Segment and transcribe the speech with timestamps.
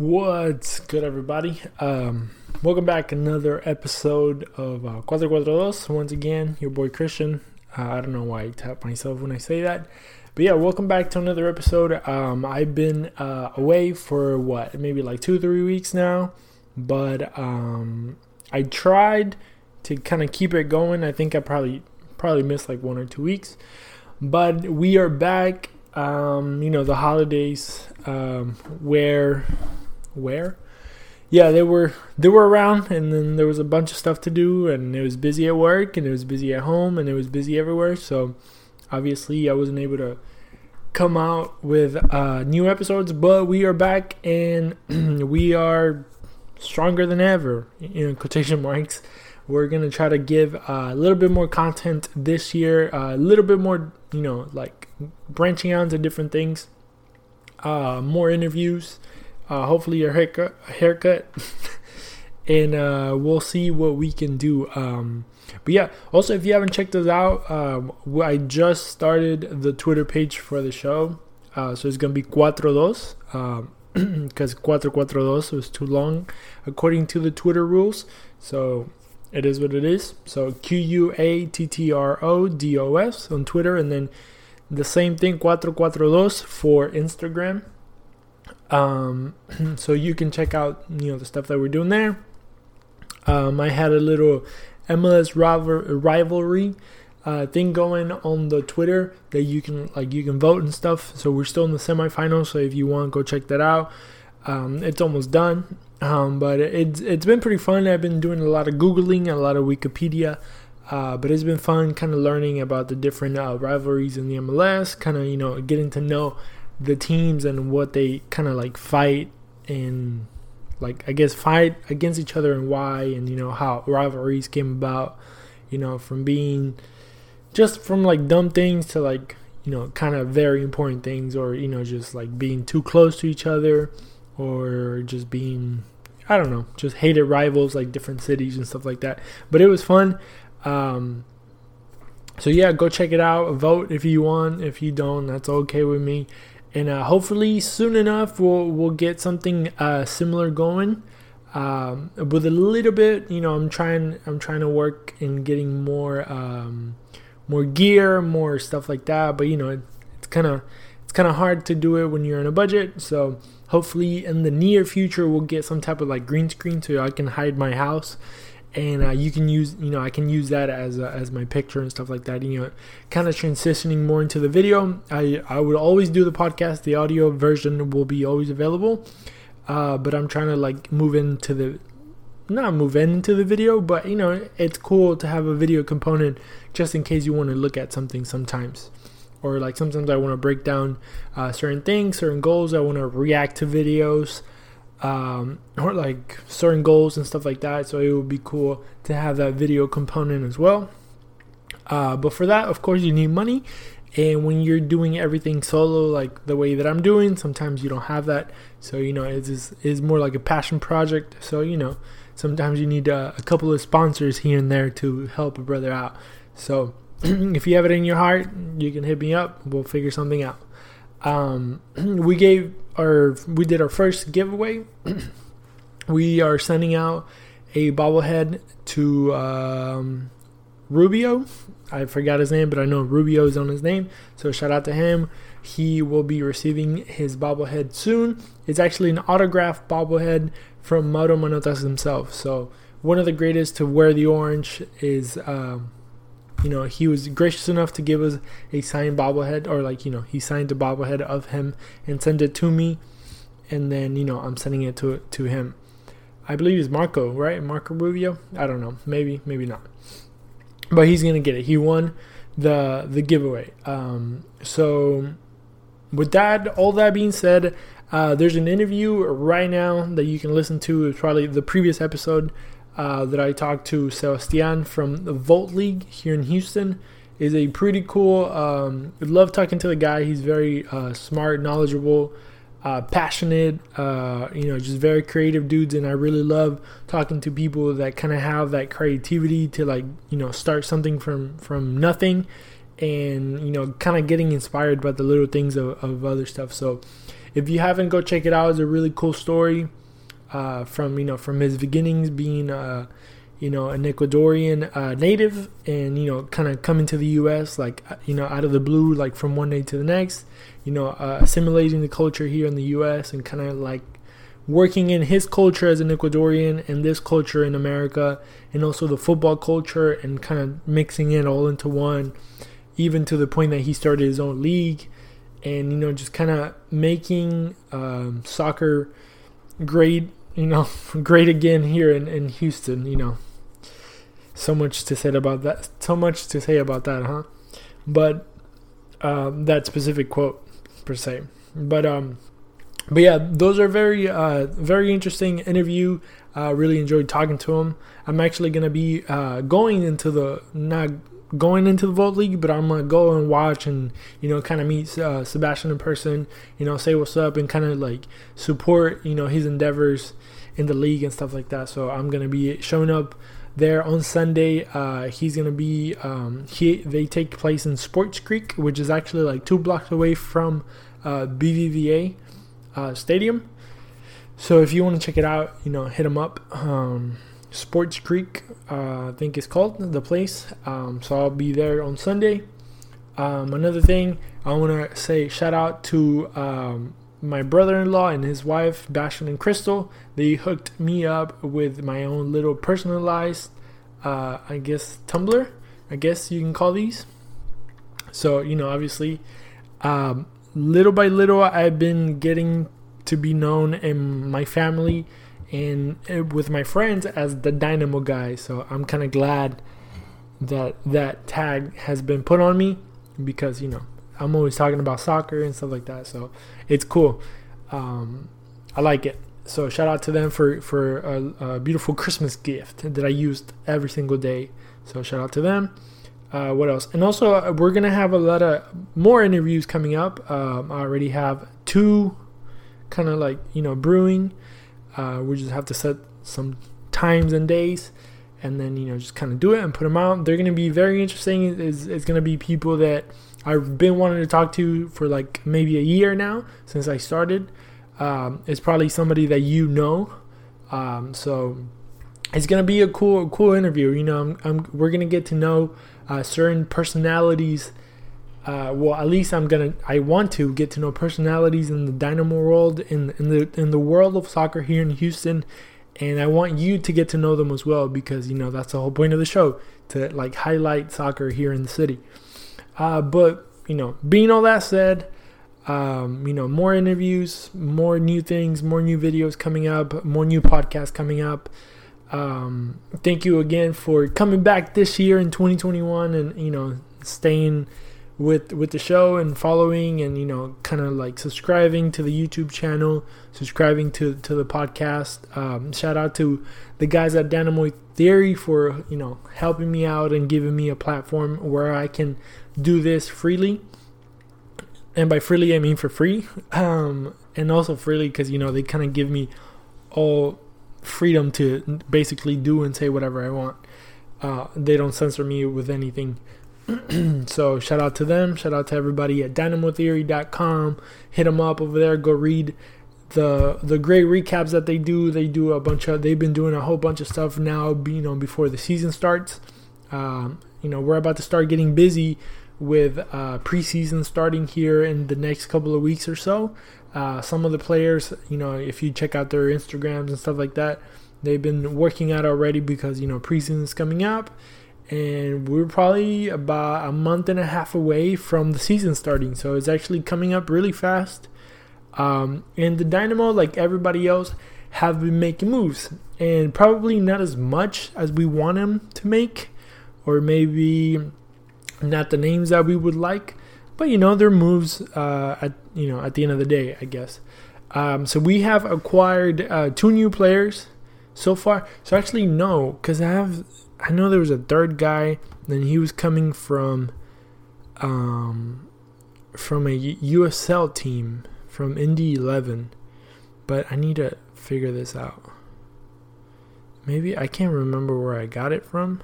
[0.00, 1.60] What's good, everybody?
[1.78, 2.30] Um,
[2.62, 3.12] welcome back.
[3.12, 5.92] Another episode of uh, 442.
[5.92, 7.42] Once again, your boy Christian.
[7.76, 9.86] Uh, I don't know why I tap myself when I say that.
[10.34, 12.00] But yeah, welcome back to another episode.
[12.08, 16.32] Um, I've been uh, away for what, maybe like two, three weeks now.
[16.78, 18.16] But um,
[18.50, 19.36] I tried
[19.82, 21.04] to kind of keep it going.
[21.04, 21.82] I think I probably
[22.16, 23.58] probably missed like one or two weeks.
[24.18, 25.68] But we are back.
[25.92, 29.44] Um, you know, the holidays um, where
[30.14, 30.56] where.
[31.30, 34.30] Yeah they were they were around and then there was a bunch of stuff to
[34.30, 37.14] do and it was busy at work and it was busy at home and it
[37.14, 38.34] was busy everywhere so
[38.90, 40.18] obviously i wasn't able to
[40.92, 44.76] come out with uh, new episodes but we are back and
[45.30, 46.04] we are
[46.58, 49.02] stronger than ever In quotation marks.
[49.48, 53.44] We're gonna try to give uh, a little bit more content this year a little
[53.44, 54.88] bit more you know like
[55.28, 56.68] branching out into different things
[57.60, 58.98] uh, more interviews
[59.50, 61.26] uh, hopefully a haircut, haircut,
[62.46, 64.70] and uh, we'll see what we can do.
[64.74, 65.24] Um,
[65.64, 67.92] but yeah, also if you haven't checked us out, um,
[68.22, 71.18] I just started the Twitter page for the show,
[71.56, 73.16] uh, so it's gonna be cuatro dos.
[73.26, 76.28] because um, cuatro cuatro dos was too long
[76.64, 78.06] according to the Twitter rules.
[78.38, 78.88] So
[79.32, 80.14] it is what it is.
[80.24, 84.08] So Q U A T T R O D O S on Twitter, and then
[84.70, 87.64] the same thing cuatro cuatro dos for Instagram.
[88.70, 89.34] Um,
[89.76, 92.18] so you can check out you know the stuff that we're doing there.
[93.26, 94.44] Um, I had a little
[94.88, 96.74] MLS rivalry
[97.24, 101.14] uh, thing going on the Twitter that you can like you can vote and stuff.
[101.16, 102.48] So we're still in the semifinals.
[102.48, 103.90] So if you want, go check that out.
[104.46, 107.86] Um, it's almost done, um, but it's it's been pretty fun.
[107.86, 110.38] I've been doing a lot of googling, a lot of Wikipedia.
[110.90, 114.34] Uh, but it's been fun kind of learning about the different uh, rivalries in the
[114.36, 116.36] MLS, kind of, you know, getting to know
[116.80, 119.30] the teams and what they kind of like fight
[119.68, 120.26] and
[120.80, 124.72] like I guess fight against each other and why and you know how rivalries came
[124.72, 125.18] about,
[125.68, 126.78] you know, from being
[127.52, 131.54] just from like dumb things to like, you know, kind of very important things or
[131.54, 133.90] you know just like being too close to each other
[134.38, 135.84] or just being
[136.30, 139.18] I don't know, just hated rivals like different cities and stuff like that.
[139.50, 140.18] But it was fun.
[140.64, 141.26] Um
[142.38, 143.52] so yeah, go check it out.
[143.56, 144.62] Vote if you want.
[144.62, 146.26] If you don't, that's okay with me
[146.74, 151.02] and uh, hopefully soon enough we'll we'll get something uh, similar going.
[151.52, 155.82] Um, with a little bit, you know, I'm trying I'm trying to work in getting
[155.82, 156.96] more um,
[157.48, 159.36] more gear, more stuff like that.
[159.36, 159.80] But you know, it,
[160.18, 160.62] it's kind of
[161.02, 163.02] it's kind of hard to do it when you're on a budget.
[163.02, 167.02] So hopefully in the near future we'll get some type of like green screen so
[167.02, 168.16] I can hide my house
[168.74, 171.44] and uh, you can use you know I can use that as a, as my
[171.44, 172.42] picture and stuff like that.
[172.42, 172.70] You know,
[173.10, 175.00] kind of transitioning more into the video.
[175.10, 176.82] I I would always do the podcast.
[176.82, 179.04] The audio version will be always available,
[179.68, 181.78] uh, but I'm trying to like move into the
[182.48, 186.38] not move into the video, but you know it's cool to have a video component
[186.72, 188.90] just in case you want to look at something sometimes.
[189.42, 190.98] Or like sometimes I want to break down
[191.34, 192.74] uh, certain things, certain goals.
[192.74, 194.42] I want to react to videos
[195.02, 197.88] um, or like certain goals and stuff like that.
[197.88, 200.90] So it would be cool to have that video component as well.
[201.86, 203.64] Uh, but for that, of course, you need money.
[204.16, 208.02] And when you're doing everything solo, like the way that I'm doing, sometimes you don't
[208.02, 208.50] have that.
[208.80, 211.36] So you know, it's is more like a passion project.
[211.40, 211.96] So you know,
[212.34, 215.92] sometimes you need uh, a couple of sponsors here and there to help a brother
[215.92, 216.16] out.
[216.54, 219.64] So if you have it in your heart, you can hit me up.
[219.64, 220.60] We'll figure something out.
[221.22, 224.84] Um, we gave our we did our first giveaway.
[226.08, 227.26] we are sending out
[227.74, 230.30] a bobblehead to um,
[230.88, 231.44] Rubio.
[231.92, 234.08] I forgot his name, but I know Rubio is on his name.
[234.36, 235.30] So shout out to him.
[235.62, 238.42] He will be receiving his bobblehead soon.
[238.66, 240.50] It's actually an autographed bobblehead
[240.80, 242.32] from Mauro Manotas himself.
[242.32, 242.70] So
[243.02, 245.90] one of the greatest to wear the orange is um,
[246.62, 248.38] you know, he was gracious enough to give us
[248.72, 251.74] a signed bobblehead, or like, you know, he signed a bobblehead of him
[252.06, 252.98] and sent it to me,
[253.70, 255.74] and then you know, I'm sending it to to him.
[256.48, 257.62] I believe it's Marco, right?
[257.62, 258.38] Marco Rubio.
[258.56, 259.82] I don't know, maybe, maybe not,
[260.90, 261.64] but he's gonna get it.
[261.64, 262.14] He won
[262.58, 263.72] the the giveaway.
[263.86, 265.34] Um, so,
[266.12, 267.74] with that, all that being said,
[268.12, 271.06] uh, there's an interview right now that you can listen to.
[271.06, 272.52] It's probably the previous episode
[272.96, 277.00] uh, that I talked to Sebastian from the Volt League here in Houston.
[277.38, 278.44] Is a pretty cool.
[278.52, 280.24] Um, love talking to the guy.
[280.24, 282.34] He's very uh, smart, knowledgeable,
[282.84, 283.80] uh, passionate.
[283.96, 288.14] Uh, you know, just very creative dudes, and I really love talking to people that
[288.14, 292.46] kind of have that creativity to like you know start something from from nothing,
[292.98, 296.74] and you know kind of getting inspired by the little things of, of other stuff.
[296.74, 297.00] So
[297.54, 298.70] If you haven't, go check it out.
[298.70, 299.88] It's a really cool story
[300.52, 303.06] uh, from you know from his beginnings being uh,
[303.58, 307.78] you know an Ecuadorian uh, native and you know kind of coming to the U.S.
[307.78, 310.44] like uh, you know out of the blue like from one day to the next.
[310.84, 313.32] You know uh, assimilating the culture here in the U.S.
[313.32, 314.02] and kind of like
[314.66, 318.38] working in his culture as an Ecuadorian and this culture in America,
[318.72, 322.32] and also the football culture, and kind of mixing it all into one,
[322.96, 325.08] even to the point that he started his own league,
[325.64, 329.08] and you know just kind of making um, soccer
[329.84, 330.28] great,
[330.60, 330.88] you know,
[331.22, 333.06] great again here in, in Houston.
[333.06, 333.38] You know,
[334.54, 335.88] so much to say about that.
[336.00, 337.42] So much to say about that, huh?
[338.06, 338.46] But
[339.20, 340.64] um, that specific quote
[341.04, 341.42] per se,
[341.74, 342.38] but um
[343.10, 346.20] but yeah, those are very, uh, very interesting interview.
[346.56, 347.96] Uh, really enjoyed talking to him.
[348.26, 351.10] I'm actually gonna be uh, going into the not
[351.56, 354.80] going into the Volt League, but I'm gonna go and watch and you know kind
[354.80, 356.46] of meet uh, Sebastian in person.
[356.78, 360.32] You know, say what's up and kind of like support you know his endeavors
[360.76, 361.88] in the league and stuff like that.
[361.88, 363.34] So I'm gonna be showing up
[363.76, 364.84] there on Sunday.
[364.92, 369.42] Uh, he's gonna be um, he they take place in Sports Creek, which is actually
[369.42, 370.84] like two blocks away from
[371.24, 372.34] uh, BBVA
[372.96, 373.68] uh, Stadium.
[374.56, 376.60] So if you want to check it out, you know, hit him up.
[376.70, 377.38] Um,
[377.70, 380.66] Sports Creek, uh, I think it's called the place.
[380.84, 382.62] Um, so I'll be there on Sunday.
[383.36, 388.64] Um, another thing I want to say shout out to um, my brother-in-law and his
[388.64, 390.12] wife Bastion and Crystal.
[390.36, 393.70] They hooked me up with my own little personalized,
[394.24, 395.70] uh, I guess tumbler.
[396.10, 397.24] I guess you can call these.
[398.32, 399.40] So you know, obviously,
[400.02, 402.88] um, little by little, I've been getting
[403.26, 405.24] to be known in my family
[405.72, 408.54] and uh, with my friends as the Dynamo guy.
[408.54, 409.82] So I'm kind of glad
[410.60, 412.98] that that tag has been put on me
[413.42, 414.02] because you know
[414.38, 416.26] I'm always talking about soccer and stuff like that.
[416.26, 416.50] So
[416.88, 417.40] it's cool.
[417.92, 418.48] Um,
[418.96, 419.38] I like it.
[419.64, 423.72] So shout out to them for for a, a beautiful Christmas gift that I used
[423.86, 424.70] every single day.
[425.04, 425.94] So shout out to them.
[426.52, 427.06] Uh, what else?
[427.12, 428.82] And also, uh, we're gonna have a lot of
[429.14, 430.50] more interviews coming up.
[430.50, 432.36] Um, I already have two,
[433.08, 434.52] kind of like you know brewing.
[435.20, 436.78] Uh, we just have to set some
[437.12, 438.10] times and days,
[438.62, 440.44] and then you know just kind of do it and put them out.
[440.46, 441.78] They're gonna be very interesting.
[441.78, 443.26] It's, it's gonna be people that
[443.66, 447.70] I've been wanting to talk to for like maybe a year now since I started.
[448.18, 450.32] Um, it's probably somebody that you know.
[450.90, 451.76] Um, so
[452.54, 454.10] it's gonna be a cool, cool interview.
[454.12, 455.94] You know, I'm, I'm, we're gonna get to know
[456.30, 457.92] uh, certain personalities.
[458.66, 459.94] Uh, well, at least I'm gonna.
[460.06, 463.90] I want to get to know personalities in the Dynamo world, in in the in
[463.90, 465.64] the world of soccer here in Houston,
[466.16, 468.92] and I want you to get to know them as well because you know that's
[468.92, 472.18] the whole point of the show to like highlight soccer here in the city.
[472.98, 475.26] Uh, but you know, being all that said,
[475.88, 480.60] um, you know, more interviews, more new things, more new videos coming up, more new
[480.60, 481.70] podcasts coming up.
[482.30, 487.88] Um, thank you again for coming back this year in 2021 and you know staying
[488.40, 492.32] with with the show and following and you know kind of like subscribing to the
[492.32, 493.22] YouTube channel,
[493.52, 495.40] subscribing to to the podcast.
[495.54, 496.64] Um, shout out to
[496.96, 500.96] the guys at Dynamo Theory for you know helping me out and giving me a
[500.96, 502.38] platform where I can
[502.80, 503.82] do this freely.
[505.14, 508.82] And by freely I mean for free, um, and also freely because you know they
[508.82, 509.50] kind of give me
[510.12, 510.58] all
[511.02, 513.76] freedom to basically do and say whatever I want.
[514.40, 516.38] Uh, they don't censor me with anything.
[517.46, 518.56] so shout out to them.
[518.56, 521.00] Shout out to everybody at dynamotheory.com.
[521.30, 522.16] Hit them up over there.
[522.16, 522.74] Go read
[523.30, 525.30] the the great recaps that they do.
[525.30, 526.22] They do a bunch of.
[526.22, 527.90] They've been doing a whole bunch of stuff now.
[527.90, 529.60] You know, before the season starts.
[530.12, 532.38] Um, you know, we're about to start getting busy
[532.80, 536.74] with uh, preseason starting here in the next couple of weeks or so.
[537.14, 540.56] Uh, some of the players, you know, if you check out their Instagrams and stuff
[540.56, 541.00] like that,
[541.42, 544.50] they've been working out already because you know preseason is coming up,
[545.10, 549.54] and we're probably about a month and a half away from the season starting.
[549.54, 551.48] So it's actually coming up really fast.
[552.14, 554.54] Um, and the Dynamo, like everybody else,
[554.94, 559.68] have been making moves, and probably not as much as we want them to make,
[560.26, 561.18] or maybe
[562.02, 563.54] not the names that we would like
[564.00, 566.96] but you know their moves uh, at you know at the end of the day,
[567.02, 567.38] I guess.
[567.90, 570.86] Um, so we have acquired uh, two new players
[571.34, 571.86] so far.
[572.02, 573.62] So actually no, because I have
[574.02, 575.38] I know there was a third guy,
[575.68, 577.10] and he was coming from
[577.98, 578.88] um,
[579.56, 582.90] from a USL team from Indy Eleven,
[583.66, 585.50] but I need to figure this out.
[587.06, 589.22] Maybe I can't remember where I got it from.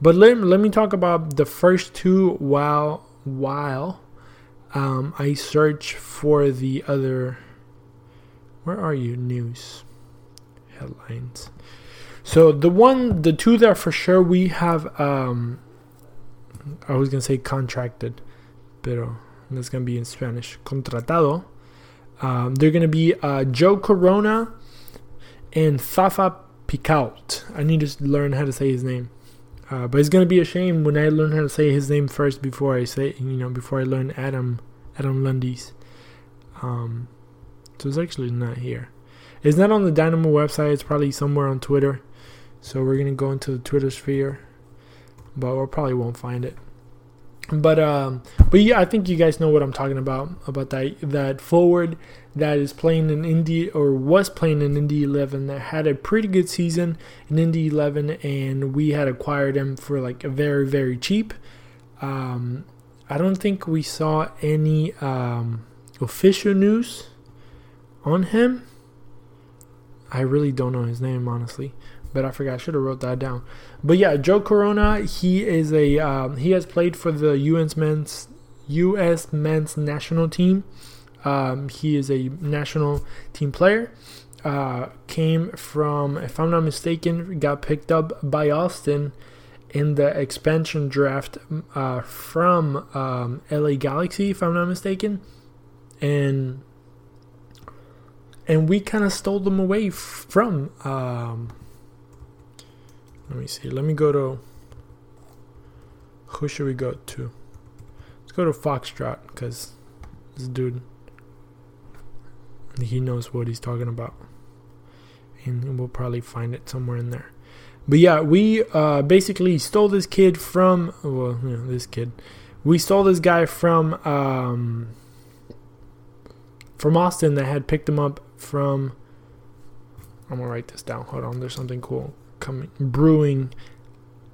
[0.00, 4.00] But let, let me talk about the first two while while
[4.74, 7.38] um, I search for the other.
[8.64, 9.16] Where are you?
[9.16, 9.84] News
[10.78, 11.50] headlines.
[12.28, 15.00] So the one, the two that for sure we have.
[15.00, 15.60] Um,
[16.86, 18.20] I was gonna say contracted,
[18.82, 19.16] pero
[19.50, 20.58] that's gonna be in Spanish.
[20.62, 21.46] Contratado.
[22.20, 24.52] Um, they're gonna be uh, Joe Corona
[25.54, 27.46] and Fafa Picault.
[27.56, 29.08] I need to learn how to say his name.
[29.70, 32.08] Uh, but it's gonna be a shame when I learn how to say his name
[32.08, 34.60] first before I say you know before I learn Adam
[34.98, 35.72] Adam Lundy's.
[36.60, 37.08] Um,
[37.78, 38.90] so it's actually not here.
[39.42, 40.72] It's not on the Dynamo website.
[40.72, 42.02] It's probably somewhere on Twitter.
[42.60, 44.40] So we're gonna go into the Twitter sphere,
[45.36, 46.56] but we probably won't find it.
[47.50, 50.96] But um, but yeah, I think you guys know what I'm talking about about that
[51.00, 51.96] that forward
[52.36, 56.28] that is playing in Indy or was playing in Indy 11 that had a pretty
[56.28, 60.98] good season in Indy 11, and we had acquired him for like a very very
[60.98, 61.32] cheap.
[62.02, 62.64] Um,
[63.08, 65.64] I don't think we saw any um,
[66.02, 67.08] official news
[68.04, 68.67] on him.
[70.10, 71.74] I really don't know his name honestly,
[72.12, 72.54] but I forgot.
[72.54, 73.42] I should have wrote that down.
[73.82, 75.00] But yeah, Joe Corona.
[75.00, 77.76] He is a um, he has played for the U.S.
[77.76, 78.28] men's
[78.68, 79.32] U.S.
[79.32, 80.64] men's national team.
[81.24, 83.92] Um, he is a national team player.
[84.44, 89.12] Uh, came from, if I'm not mistaken, got picked up by Austin
[89.70, 91.38] in the expansion draft
[91.74, 95.20] uh, from um, LA Galaxy, if I'm not mistaken,
[96.00, 96.62] and
[98.48, 100.70] and we kind of stole them away from.
[100.82, 101.50] Um,
[103.28, 103.68] let me see.
[103.68, 104.38] Let me go to.
[106.26, 107.30] Who should we go to?
[108.22, 109.72] Let's go to Foxtrot because
[110.36, 110.80] this dude.
[112.80, 114.14] He knows what he's talking about,
[115.44, 117.32] and we'll probably find it somewhere in there.
[117.88, 120.94] But yeah, we uh, basically stole this kid from.
[121.02, 122.12] Well, you know, this kid.
[122.64, 124.94] We stole this guy from um,
[126.78, 128.92] from Austin that had picked him up from.
[130.30, 131.04] I'm gonna write this down.
[131.06, 133.52] Hold on, there's something cool coming brewing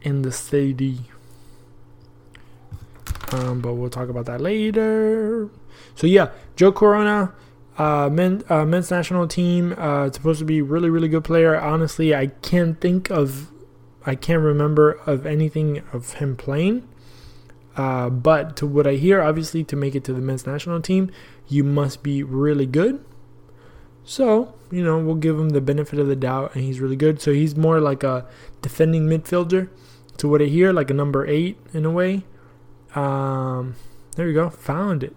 [0.03, 1.01] in the city.
[3.33, 5.49] Um, but we'll talk about that later.
[5.95, 7.33] So yeah, Joe Corona,
[7.79, 9.75] uh, men, uh, men's national team.
[9.77, 11.59] Uh, supposed to be really, really good player.
[11.59, 13.51] Honestly, I can't think of,
[14.07, 16.87] I can't remember of anything of him playing.
[17.77, 21.11] Uh, but to what I hear, obviously, to make it to the men's national team,
[21.49, 23.05] you must be really good.
[24.05, 27.21] So, you know, we'll give him the benefit of the doubt, and he's really good.
[27.21, 28.27] So he's more like a
[28.63, 29.69] defending midfielder.
[30.19, 32.23] To what I hear, like a number eight in a way.
[32.95, 33.75] Um,
[34.15, 35.17] there you go, found it.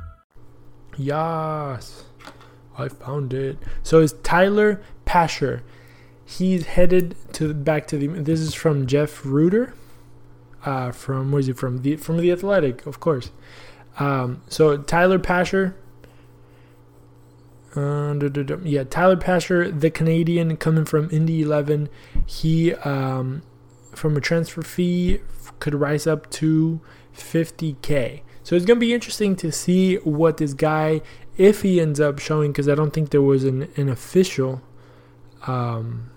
[0.97, 2.05] Yes,
[2.77, 3.57] I found it.
[3.83, 5.63] So it's Tyler Pasher.
[6.25, 8.07] He's headed to back to the.
[8.07, 9.73] This is from Jeff Rueter.
[10.63, 11.81] Uh, from where is he from?
[11.81, 13.31] The from the Athletic, of course.
[13.99, 15.75] Um, so Tyler Pasher.
[17.73, 18.13] Uh,
[18.63, 21.87] yeah, Tyler Pasher, the Canadian coming from Indy 11.
[22.25, 23.43] He, um,
[23.95, 25.19] from a transfer fee,
[25.59, 26.81] could rise up to
[27.15, 28.23] 50k.
[28.43, 31.01] So it's going to be interesting to see what this guy,
[31.37, 34.61] if he ends up showing, because I don't think there was an, an official,
[35.45, 36.09] um,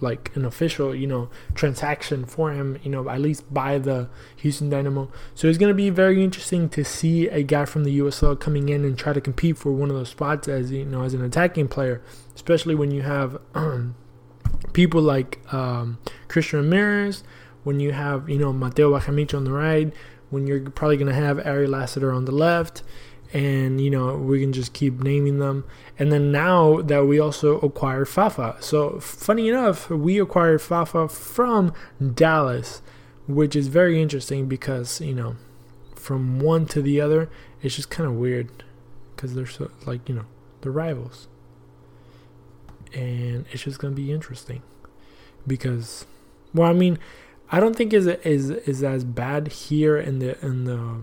[0.00, 4.68] like an official, you know, transaction for him, you know, at least by the Houston
[4.70, 5.10] Dynamo.
[5.34, 8.68] So it's going to be very interesting to see a guy from the USL coming
[8.68, 11.22] in and try to compete for one of those spots as, you know, as an
[11.22, 12.02] attacking player,
[12.34, 13.94] especially when you have um,
[14.72, 17.22] people like um, Christian Ramirez,
[17.62, 19.92] when you have, you know, Mateo Bajamich on the right,
[20.30, 22.82] when you're probably going to have Ari Lassiter on the left.
[23.32, 25.64] And, you know, we can just keep naming them.
[25.98, 28.56] And then now that we also acquired Fafa.
[28.58, 31.72] So, funny enough, we acquired Fafa from
[32.14, 32.82] Dallas,
[33.28, 35.36] which is very interesting because, you know,
[35.94, 37.30] from one to the other,
[37.62, 38.48] it's just kind of weird
[39.14, 40.24] because they're so, like, you know,
[40.62, 41.28] they're rivals.
[42.92, 44.62] And it's just going to be interesting
[45.46, 46.04] because,
[46.52, 46.98] well, I mean,
[47.50, 51.02] I don't think is is is as bad here in the in the.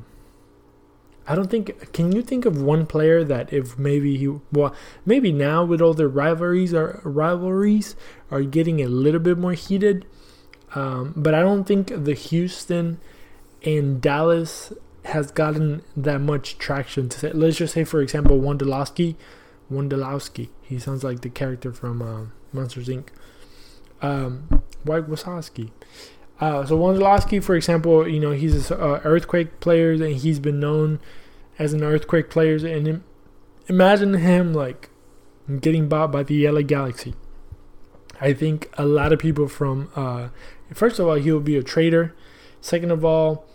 [1.27, 1.91] I don't think.
[1.91, 4.73] Can you think of one player that if maybe he well
[5.05, 7.95] maybe now with all the rivalries are rivalries
[8.31, 10.05] are getting a little bit more heated,
[10.73, 12.99] um, but I don't think the Houston
[13.63, 14.71] and Dallas
[15.03, 17.09] has gotten that much traction.
[17.09, 19.15] To say, let's just say, for example, Wondolowski,
[19.71, 20.47] Wondolowski.
[20.61, 23.09] He sounds like the character from uh, Monsters Inc.
[24.01, 25.71] Um, White Wazowski.
[26.39, 30.59] Uh, so Wondolowski, for example, you know he's an uh, earthquake player, and he's been
[30.59, 30.99] known
[31.57, 32.55] as an earthquake player.
[32.55, 33.03] And
[33.67, 34.89] imagine him like
[35.61, 37.15] getting bought by the LA Galaxy.
[38.19, 40.29] I think a lot of people from uh,
[40.73, 42.15] first of all he will be a traitor.
[42.61, 43.45] Second of all,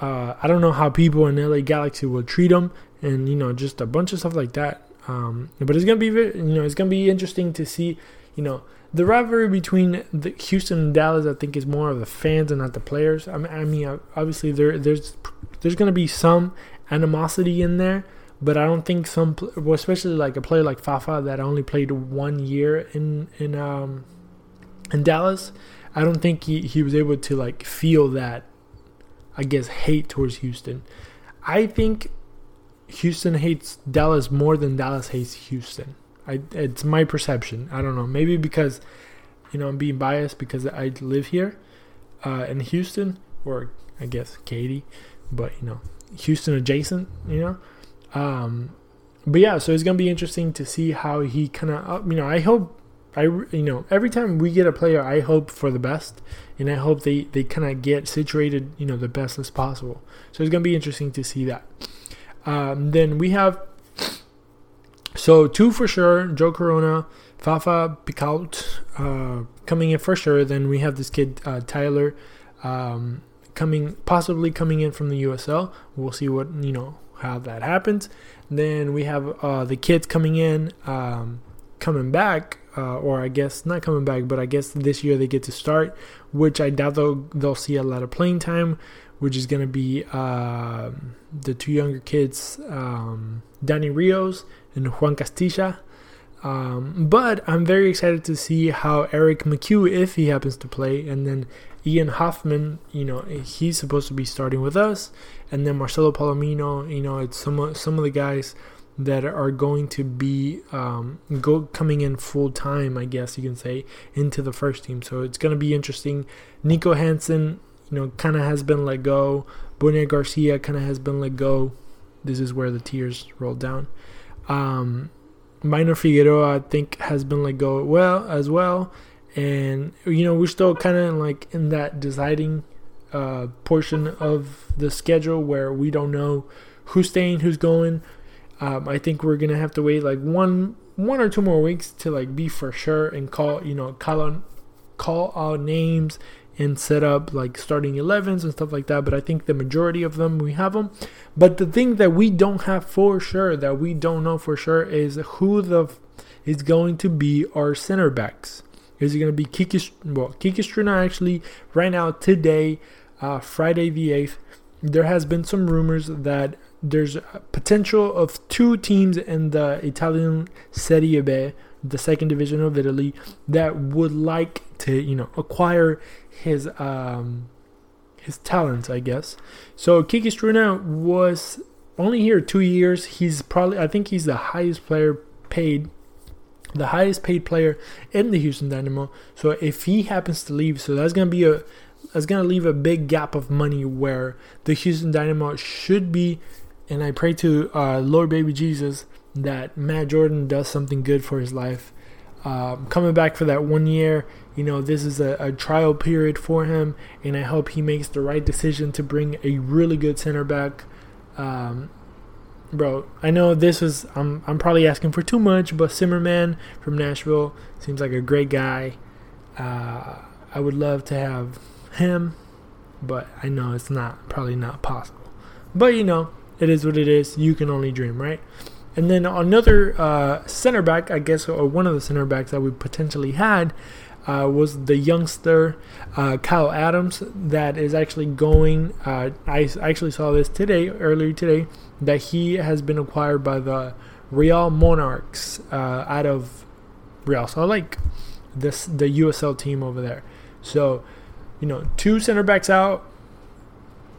[0.00, 3.52] uh, I don't know how people in LA Galaxy will treat him, and you know
[3.52, 4.86] just a bunch of stuff like that.
[5.08, 7.98] Um, but it's gonna be you know it's gonna be interesting to see
[8.34, 11.26] you know the rivalry between the Houston and Dallas.
[11.26, 13.28] I think is more of the fans and not the players.
[13.28, 15.16] I mean, I mean obviously there there's
[15.60, 16.54] there's gonna be some
[16.90, 18.04] animosity in there
[18.42, 21.90] but I don't think some, well, especially like a player like Fafa that only played
[21.90, 24.04] one year in in um
[24.92, 25.52] in Dallas.
[25.94, 28.44] I don't think he, he was able to like feel that,
[29.36, 30.82] I guess, hate towards Houston.
[31.46, 32.10] I think
[32.86, 35.96] Houston hates Dallas more than Dallas hates Houston.
[36.30, 37.68] I it's my perception.
[37.72, 38.06] I don't know.
[38.06, 38.80] Maybe because
[39.52, 41.58] you know I'm being biased because I live here
[42.24, 43.70] uh, in Houston, or
[44.00, 44.84] I guess Katy,
[45.32, 45.80] but you know
[46.16, 47.08] Houston adjacent.
[47.28, 47.56] You know.
[48.14, 48.74] Um,
[49.26, 52.16] but yeah, so it's gonna be interesting to see how he kind of, uh, you
[52.16, 52.80] know, I hope,
[53.14, 56.22] I you know, every time we get a player, I hope for the best,
[56.58, 60.02] and I hope they they kind of get situated, you know, the best as possible.
[60.32, 61.64] So it's gonna be interesting to see that.
[62.46, 63.60] Um, then we have,
[65.20, 67.06] so two for sure, Joe Corona,
[67.38, 70.44] Fafa Picault, uh, coming in for sure.
[70.44, 72.14] Then we have this kid uh, Tyler.
[72.62, 73.22] Um,
[73.54, 75.72] coming possibly coming in from the USL.
[75.96, 78.08] We'll see what you know how that happens.
[78.50, 81.40] Then we have uh, the kids coming in, um,
[81.78, 85.26] coming back, uh, or I guess not coming back, but I guess this year they
[85.26, 85.96] get to start,
[86.32, 88.78] which I doubt they'll, they'll see a lot of playing time,
[89.20, 90.90] which is going to be uh,
[91.32, 95.78] the two younger kids, um, Danny Rios and Juan Castilla.
[96.42, 101.06] Um, but I'm very excited to see how Erik McCue, if he happens to play,
[101.06, 101.46] and then
[101.86, 105.12] Ian Hoffman, you know, he's supposed to be starting with us,
[105.52, 108.54] and then Marcelo Palomino, you know, it's some of, some of the guys
[108.98, 113.56] that are going to be um, go coming in full time, I guess you can
[113.56, 115.00] say, into the first team.
[115.02, 116.26] So it's going to be interesting.
[116.64, 119.46] Niko Hansen, you know, kind of has been let go.
[119.78, 121.72] Boniek Garcia kind of has been let go.
[122.24, 123.88] This is where the tears roll down.
[124.48, 125.10] Um,
[125.62, 128.92] Maynor Figueroa, I think, has been let go well as well
[129.36, 132.64] and you know we're still kind of like in that deciding
[133.12, 136.44] uh, portion of the schedule where we don't know
[136.86, 138.02] who's staying, who's going.
[138.60, 141.90] Um, I think we're gonna have to wait like one one or two more weeks
[141.92, 144.42] to like be for sure and call you know call on
[144.96, 146.18] call out names
[146.60, 149.04] and set up like starting 11s and stuff like that.
[149.04, 150.90] But I think the majority of them we have them.
[151.36, 154.82] But the thing that we don't have for sure, that we don't know for sure,
[154.82, 155.88] is who the
[156.44, 158.62] is going to be our center backs.
[158.98, 159.80] Is it going to be Kiki?
[160.04, 161.42] Well, Kiki Struna actually
[161.72, 162.78] right now today,
[163.22, 164.38] uh, Friday the eighth.
[164.82, 167.16] There has been some rumors that there's
[167.52, 173.14] potential of two teams in the Italian Serie B, the second division of Italy,
[173.48, 177.48] that would like to you know acquire his um,
[178.20, 179.36] his talents, I guess.
[179.76, 181.60] So Kiki Struna was
[181.98, 183.04] only here two years.
[183.06, 185.14] He's probably I think he's the highest player
[185.48, 185.90] paid
[186.74, 187.78] the highest paid player
[188.12, 189.10] in the Houston Dynamo.
[189.34, 191.62] So if he happens to leave, so that's gonna be a
[192.12, 196.38] that's gonna leave a big gap of money where the Houston Dynamo should be.
[196.88, 201.40] And I pray to uh, Lord Baby Jesus that Matt Jordan does something good for
[201.40, 201.92] his life.
[202.44, 206.38] Um, coming back for that one year, you know, this is a, a trial period
[206.38, 210.18] for him, and I hope he makes the right decision to bring a really good
[210.18, 210.84] center back.
[211.36, 211.90] Um,
[212.72, 216.96] bro, I know this is I'm I'm probably asking for too much, but Zimmerman from
[216.96, 218.94] Nashville seems like a great guy.
[219.58, 220.16] Uh,
[220.54, 221.58] I would love to have
[221.96, 222.34] him,
[223.02, 225.30] but I know it's not probably not possible.
[225.74, 227.36] But you know, it is what it is.
[227.36, 228.40] You can only dream, right?
[229.00, 232.60] And then another uh, center back, I guess, or one of the center backs that
[232.60, 233.72] we potentially had
[234.26, 235.78] uh, was the youngster
[236.18, 238.92] uh, Kyle Adams that is actually going.
[239.06, 241.66] Uh, I actually saw this today, earlier today,
[241.98, 243.94] that he has been acquired by the
[244.30, 246.66] Real Monarchs uh, out of
[247.24, 247.96] Real Salt Lake,
[248.54, 250.22] this the USL team over there.
[250.60, 251.02] So,
[251.58, 253.10] you know, two center backs out.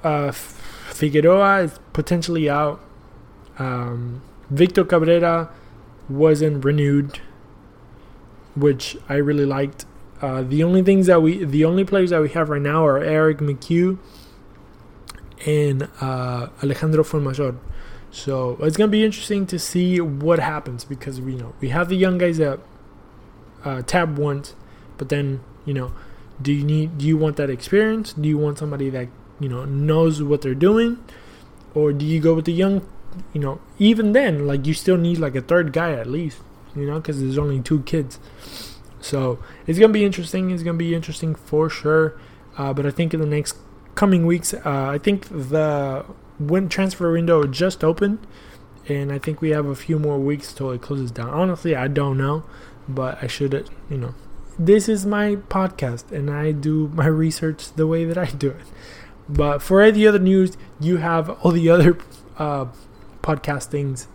[0.03, 2.81] Uh, Figueroa is potentially out.
[3.59, 5.49] Um, Victor Cabrera
[6.09, 7.19] wasn't renewed,
[8.53, 9.85] which I really liked.
[10.21, 12.99] Uh, the only things that we, the only players that we have right now are
[12.99, 13.97] Erik McCue
[15.45, 17.57] and uh, Alejandro Fuenmayor.
[18.11, 21.95] So it's gonna be interesting to see what happens because we know we have the
[21.95, 22.59] young guys that
[23.63, 24.53] uh, Tab wants,
[24.97, 25.93] but then you know,
[26.41, 28.11] do you need do you want that experience?
[28.11, 29.07] Do you want somebody that
[29.39, 31.01] you know knows what they're doing,
[31.73, 32.85] or do you go with the young?
[33.33, 36.37] You know, even then, like you still need like a third guy at least.
[36.75, 38.19] You know, because there's only two kids.
[39.01, 40.51] So it's gonna be interesting.
[40.51, 42.19] It's gonna be interesting for sure.
[42.57, 43.57] Uh, but I think in the next
[43.95, 46.05] coming weeks, uh, I think the
[46.37, 48.19] when transfer window just opened,
[48.87, 51.29] and I think we have a few more weeks till it closes down.
[51.29, 52.43] Honestly, I don't know,
[52.87, 54.15] but I should, you know,
[54.57, 58.65] this is my podcast, and I do my research the way that I do it.
[59.29, 61.97] But for the other news, you have all the other
[62.37, 62.65] uh,
[63.21, 64.07] podcastings.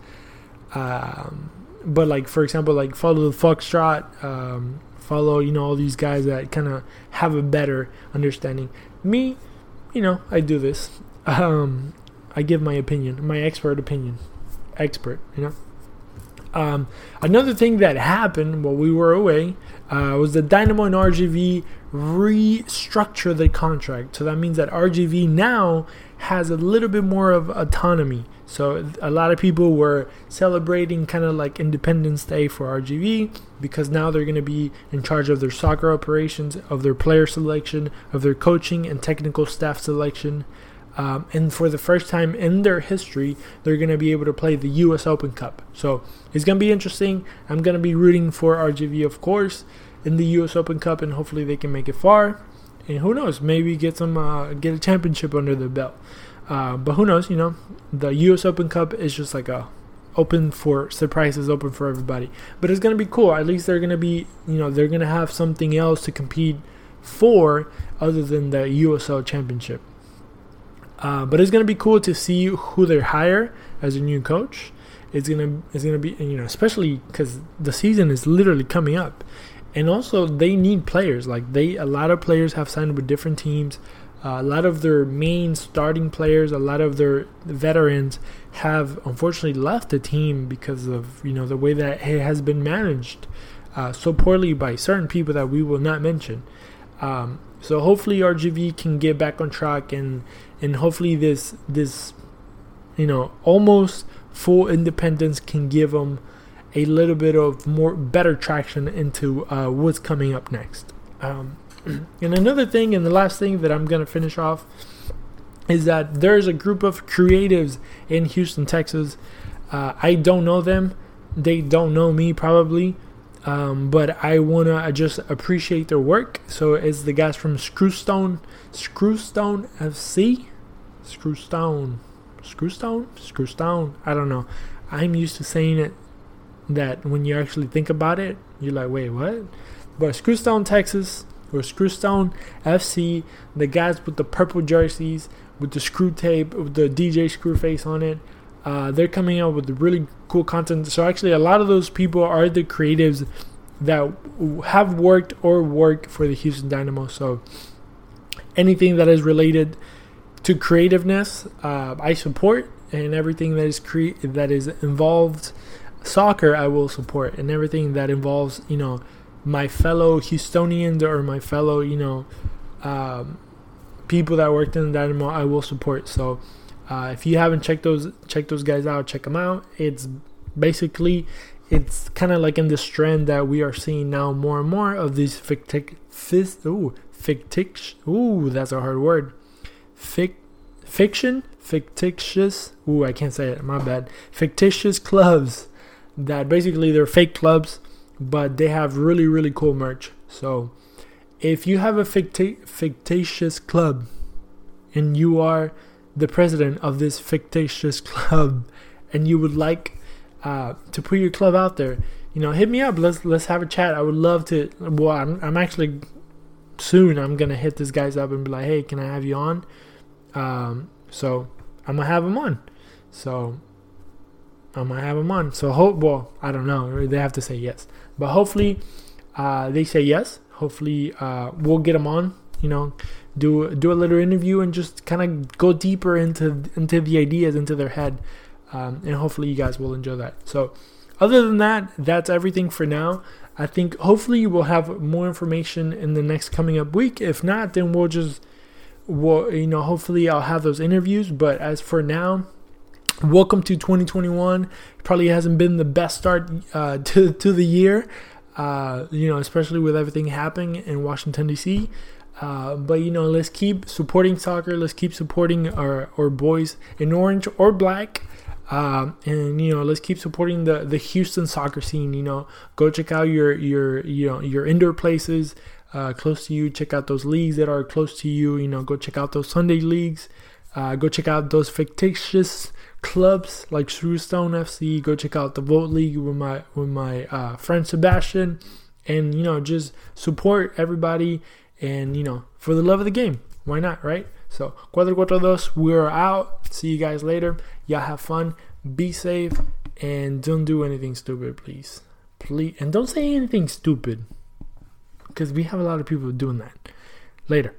[0.74, 1.50] Um,
[1.84, 6.24] but like for example, like follow the Foxtrot, um, follow you know all these guys
[6.26, 8.70] that kind of have a better understanding.
[9.04, 9.36] Me,
[9.92, 10.90] you know, I do this.
[11.26, 11.94] Um,
[12.34, 14.18] I give my opinion, my expert opinion,
[14.76, 15.20] expert.
[15.36, 15.52] You know.
[16.54, 16.88] Um,
[17.20, 19.56] another thing that happened while we were away
[19.90, 24.16] uh, was the Dynamo and RGV restructure the contract.
[24.16, 25.86] So that means that RGV now
[26.18, 28.24] has a little bit more of autonomy.
[28.46, 33.90] So a lot of people were celebrating kind of like Independence Day for RGV because
[33.90, 37.90] now they're going to be in charge of their soccer operations, of their player selection,
[38.12, 40.44] of their coaching and technical staff selection.
[40.96, 44.32] Um, and for the first time in their history, they're going to be able to
[44.32, 45.06] play the U.S.
[45.06, 45.62] Open Cup.
[45.74, 47.26] So it's going to be interesting.
[47.48, 49.64] I'm going to be rooting for RGV, of course,
[50.04, 50.56] in the U.S.
[50.56, 52.40] Open Cup, and hopefully they can make it far.
[52.88, 55.94] And who knows, maybe get some uh, get a championship under their belt.
[56.48, 57.28] Uh, but who knows?
[57.28, 57.54] You know,
[57.92, 58.44] the U.S.
[58.44, 59.68] Open Cup is just like a
[60.16, 62.30] open for surprises, open for everybody.
[62.60, 63.34] But it's gonna be cool.
[63.34, 66.56] At least they're gonna be, you know, they're gonna have something else to compete
[67.02, 69.80] for other than the USL Championship.
[70.98, 74.72] Uh, but it's gonna be cool to see who they hire as a new coach.
[75.12, 79.22] It's gonna it's gonna be you know especially because the season is literally coming up,
[79.74, 81.26] and also they need players.
[81.26, 83.78] Like they a lot of players have signed with different teams.
[84.28, 88.18] A lot of their main starting players, a lot of their veterans
[88.52, 92.62] have unfortunately left the team because of you know the way that it has been
[92.62, 93.26] managed
[93.76, 96.42] uh, so poorly by certain people that we will not mention.
[97.00, 100.24] Um, so hopefully RGV can get back on track and
[100.60, 102.14] and hopefully this this
[102.96, 106.18] you know almost full independence can give them
[106.74, 110.92] a little bit of more better traction into uh, what's coming up next.
[111.20, 111.56] Um,
[112.20, 114.66] and another thing, and the last thing that I'm going to finish off
[115.68, 119.16] is that there's a group of creatives in Houston, Texas.
[119.72, 120.96] Uh, I don't know them.
[121.36, 122.96] They don't know me probably.
[123.44, 126.40] Um, but I want to just appreciate their work.
[126.48, 128.40] So it's the guys from Screwstone,
[128.72, 130.46] Screwstone FC,
[131.04, 131.98] Screwstone,
[132.42, 133.94] Screwstone, Screwstone.
[134.04, 134.46] I don't know.
[134.90, 135.94] I'm used to saying it
[136.68, 139.44] that when you actually think about it, you're like, wait, what?
[139.96, 142.32] But Screwstone, Texas, or Screwstone
[142.64, 143.22] FC,
[143.54, 145.28] the guys with the purple jerseys,
[145.58, 148.18] with the screw tape, with the DJ Screwface on it.
[148.64, 150.86] Uh, they're coming out with really cool content.
[150.88, 153.26] So actually, a lot of those people are the creatives
[153.80, 154.12] that
[154.64, 157.06] have worked or work for the Houston Dynamo.
[157.06, 157.40] So
[158.56, 159.76] anything that is related
[160.42, 165.52] to creativeness, uh, I support, and everything that is cre- that is involved
[166.02, 169.00] soccer, I will support, and everything that involves you know
[169.46, 172.26] my fellow Houstonians or my fellow you know
[172.82, 173.38] um,
[174.08, 176.08] people that worked in the Dynamo, I will support.
[176.08, 176.40] So
[176.90, 179.64] uh, if you haven't checked those check those guys out, check them out.
[179.78, 180.08] It's
[180.58, 181.26] basically
[181.68, 184.94] it's kind of like in this trend that we are seeing now more and more
[184.94, 189.32] of these fictic, fis, ooh, fictitious, ooh, that's a hard word.
[189.98, 190.34] Fic,
[190.84, 194.08] fiction, fictitious, ooh, I can't say it, my bad.
[194.30, 195.66] Fictitious clubs
[196.16, 197.80] that basically they're fake clubs,
[198.18, 200.12] but they have really, really cool merch.
[200.28, 200.70] So
[201.40, 204.06] if you have a ficti- fictitious club
[204.94, 205.72] and you are
[206.16, 208.66] the president of this fictitious club
[209.12, 209.98] and you would like
[210.44, 211.98] uh, to put your club out there,
[212.32, 212.98] you know, hit me up.
[212.98, 213.94] Let's let's have a chat.
[213.94, 214.70] I would love to.
[214.78, 216.00] Well, I'm, I'm actually
[216.76, 217.18] soon.
[217.18, 219.64] I'm gonna hit this guys up and be like, hey, can I have you on?
[220.34, 221.48] Um, so
[221.86, 222.60] I'm gonna have him on.
[223.10, 223.58] So
[224.74, 225.52] I'm gonna have him on.
[225.52, 225.96] So hope.
[225.96, 227.06] Well, I don't know.
[227.06, 227.86] They have to say yes,
[228.18, 228.80] but hopefully
[229.36, 230.40] uh, they say yes.
[230.52, 232.34] Hopefully uh, we'll get them on.
[232.60, 232.92] You know,
[233.36, 237.54] do do a little interview and just kind of go deeper into into the ideas
[237.54, 238.18] into their head,
[238.72, 240.34] um, and hopefully you guys will enjoy that.
[240.44, 240.72] So,
[241.20, 243.22] other than that, that's everything for now.
[243.58, 247.20] I think hopefully we'll have more information in the next coming up week.
[247.20, 248.44] If not, then we'll just
[249.06, 251.30] well, you know, hopefully I'll have those interviews.
[251.30, 252.46] But as for now,
[253.22, 254.68] welcome to 2021.
[255.02, 258.08] Probably hasn't been the best start uh, to to the year,
[258.56, 261.90] uh, you know, especially with everything happening in Washington D.C.
[262.40, 264.76] Uh, but you know, let's keep supporting soccer.
[264.76, 268.22] Let's keep supporting our our boys in orange or black.
[268.68, 272.12] Um, and you know, let's keep supporting the the Houston soccer scene.
[272.12, 275.54] You know, go check out your your you know your indoor places
[275.94, 276.68] uh, close to you.
[276.68, 278.56] Check out those leagues that are close to you.
[278.56, 280.28] You know, go check out those Sunday leagues.
[280.74, 282.70] Uh, go check out those fictitious
[283.02, 285.00] clubs like Screwstone FC.
[285.02, 288.60] Go check out the Volt League with my with my uh, friend Sebastian,
[289.06, 291.40] and you know, just support everybody.
[291.80, 294.26] And you know, for the love of the game, why not, right?
[294.48, 296.72] So, 442, we're out.
[296.72, 297.56] See you guys later.
[297.86, 298.54] Y'all have fun.
[298.94, 299.52] Be safe.
[300.00, 302.02] And don't do anything stupid, please.
[302.38, 302.74] Please.
[302.78, 304.24] And don't say anything stupid.
[305.26, 306.90] Because we have a lot of people doing that.
[307.48, 307.74] Later.